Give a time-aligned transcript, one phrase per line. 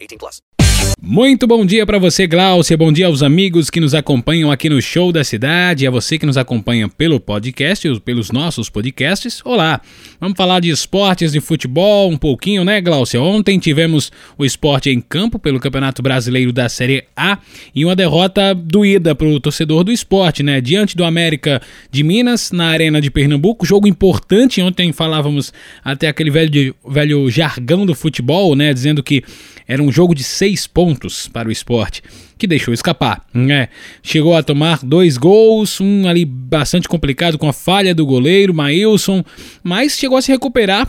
[0.00, 0.42] 18 plus.
[1.10, 2.76] Muito bom dia para você, Glaucia.
[2.76, 5.86] Bom dia aos amigos que nos acompanham aqui no Show da Cidade.
[5.86, 9.40] A você que nos acompanha pelo podcast, pelos nossos podcasts.
[9.42, 9.80] Olá.
[10.20, 13.22] Vamos falar de esportes, de futebol um pouquinho, né, Glaucia?
[13.22, 17.38] Ontem tivemos o esporte em campo pelo Campeonato Brasileiro da Série A
[17.74, 20.60] e uma derrota doída para o torcedor do esporte, né?
[20.60, 23.64] Diante do América de Minas, na Arena de Pernambuco.
[23.64, 24.60] Jogo importante.
[24.60, 28.74] Ontem falávamos até aquele velho, velho jargão do futebol, né?
[28.74, 29.24] Dizendo que
[29.66, 32.02] era um jogo de seis pontos para o esporte
[32.38, 33.22] que deixou escapar.
[33.34, 33.68] Né?
[34.02, 39.24] Chegou a tomar dois gols, um ali bastante complicado com a falha do goleiro, Maílson,
[39.62, 40.88] mas chegou a se recuperar,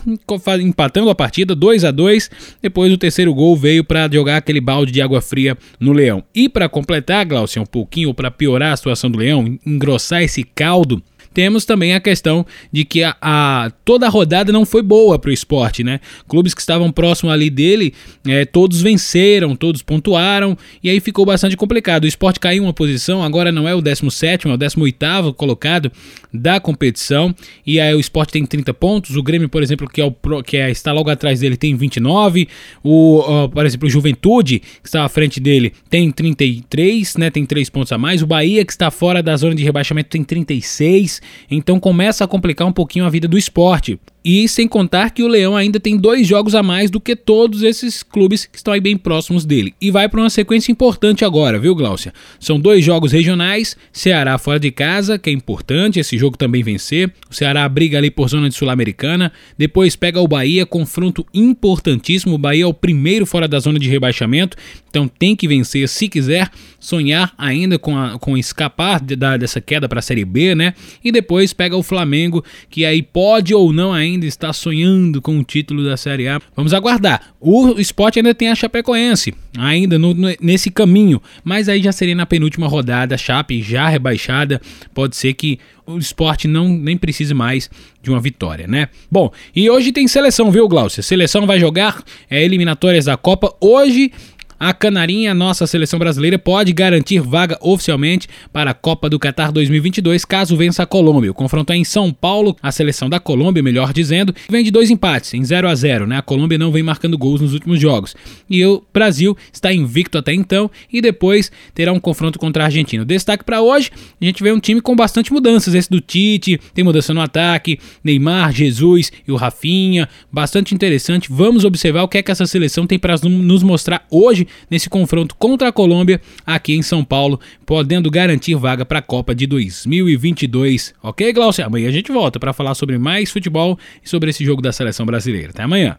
[0.62, 2.30] empatando a partida 2 a 2
[2.62, 6.24] Depois o terceiro gol veio para jogar aquele balde de água fria no Leão.
[6.34, 11.02] E para completar, Glaucio, um pouquinho, para piorar a situação do Leão, engrossar esse caldo,
[11.34, 15.30] temos também a questão de que a, a toda a rodada não foi boa para
[15.30, 16.00] o esporte, né?
[16.28, 17.94] Clubes que estavam próximos ali dele,
[18.28, 22.04] é, todos venceram, todos pontuaram, e aí ficou bastante complicado.
[22.04, 25.92] O esporte caiu uma posição, agora não é o 17, é o 18 colocado
[26.34, 27.34] da competição,
[27.66, 30.14] e aí o esporte tem 30 pontos, o Grêmio, por exemplo, que, é o,
[30.44, 32.48] que é, está logo atrás dele, tem 29,
[32.84, 37.30] o, por exemplo, o Juventude, que está à frente dele, tem 33, né?
[37.30, 40.24] Tem 3 pontos a mais, o Bahia, que está fora da zona de rebaixamento, tem
[40.24, 41.19] 36
[41.50, 44.00] então começa a complicar um pouquinho a vida do esporte.
[44.24, 47.64] E sem contar que o Leão ainda tem dois jogos a mais do que todos
[47.64, 49.74] esses clubes que estão aí bem próximos dele.
[49.80, 52.14] E vai para uma sequência importante agora, viu, Gláucia?
[52.40, 57.12] São dois jogos regionais, Ceará fora de casa, que é importante esse jogo também vencer.
[57.30, 59.32] O Ceará briga ali por zona de Sul-Americana.
[59.58, 62.36] Depois pega o Bahia, confronto importantíssimo.
[62.36, 64.58] O Bahia é o primeiro fora da zona de rebaixamento,
[64.90, 69.62] então tem que vencer se quiser sonhar ainda com, a, com escapar de, da, dessa
[69.62, 70.74] queda para a Série B, né?
[71.04, 75.40] E depois pega o Flamengo, que aí pode ou não ainda ainda está sonhando com
[75.40, 76.42] o título da Série A.
[76.56, 77.34] Vamos aguardar.
[77.40, 82.26] O esporte ainda tem a Chapecoense, ainda no, nesse caminho, mas aí já seria na
[82.26, 84.62] penúltima rodada, a Chape já rebaixada.
[84.94, 87.70] Pode ser que o esporte não nem precise mais
[88.02, 88.90] de uma vitória, né?
[89.12, 91.02] Bom, e hoje tem seleção, viu, Glaucia?
[91.02, 93.54] Seleção vai jogar é, eliminatórias da Copa.
[93.60, 94.12] Hoje
[94.60, 100.26] a Canarinha, nossa seleção brasileira, pode garantir vaga oficialmente para a Copa do Catar 2022
[100.26, 101.32] caso vença a Colômbia.
[101.32, 104.90] O confronto é em São Paulo, a seleção da Colômbia, melhor dizendo, vem de dois
[104.90, 106.18] empates, em 0 a 0 né?
[106.18, 108.14] A Colômbia não vem marcando gols nos últimos jogos.
[108.50, 113.06] E o Brasil está invicto até então e depois terá um confronto contra a Argentina.
[113.06, 113.90] Destaque para hoje,
[114.22, 115.74] a gente vê um time com bastante mudanças.
[115.74, 121.30] Esse do Tite, tem mudança no ataque, Neymar, Jesus e o Rafinha, bastante interessante.
[121.32, 125.36] Vamos observar o que é que essa seleção tem para nos mostrar hoje nesse confronto
[125.36, 130.94] contra a Colômbia aqui em São Paulo, podendo garantir vaga para a Copa de 2022.
[131.02, 131.66] Ok, Glaucia?
[131.66, 135.06] Amanhã a gente volta para falar sobre mais futebol e sobre esse jogo da seleção
[135.06, 135.50] brasileira.
[135.50, 135.98] Até amanhã.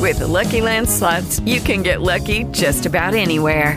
[0.00, 3.76] With the Lucky Land slots, you can get lucky just about anywhere.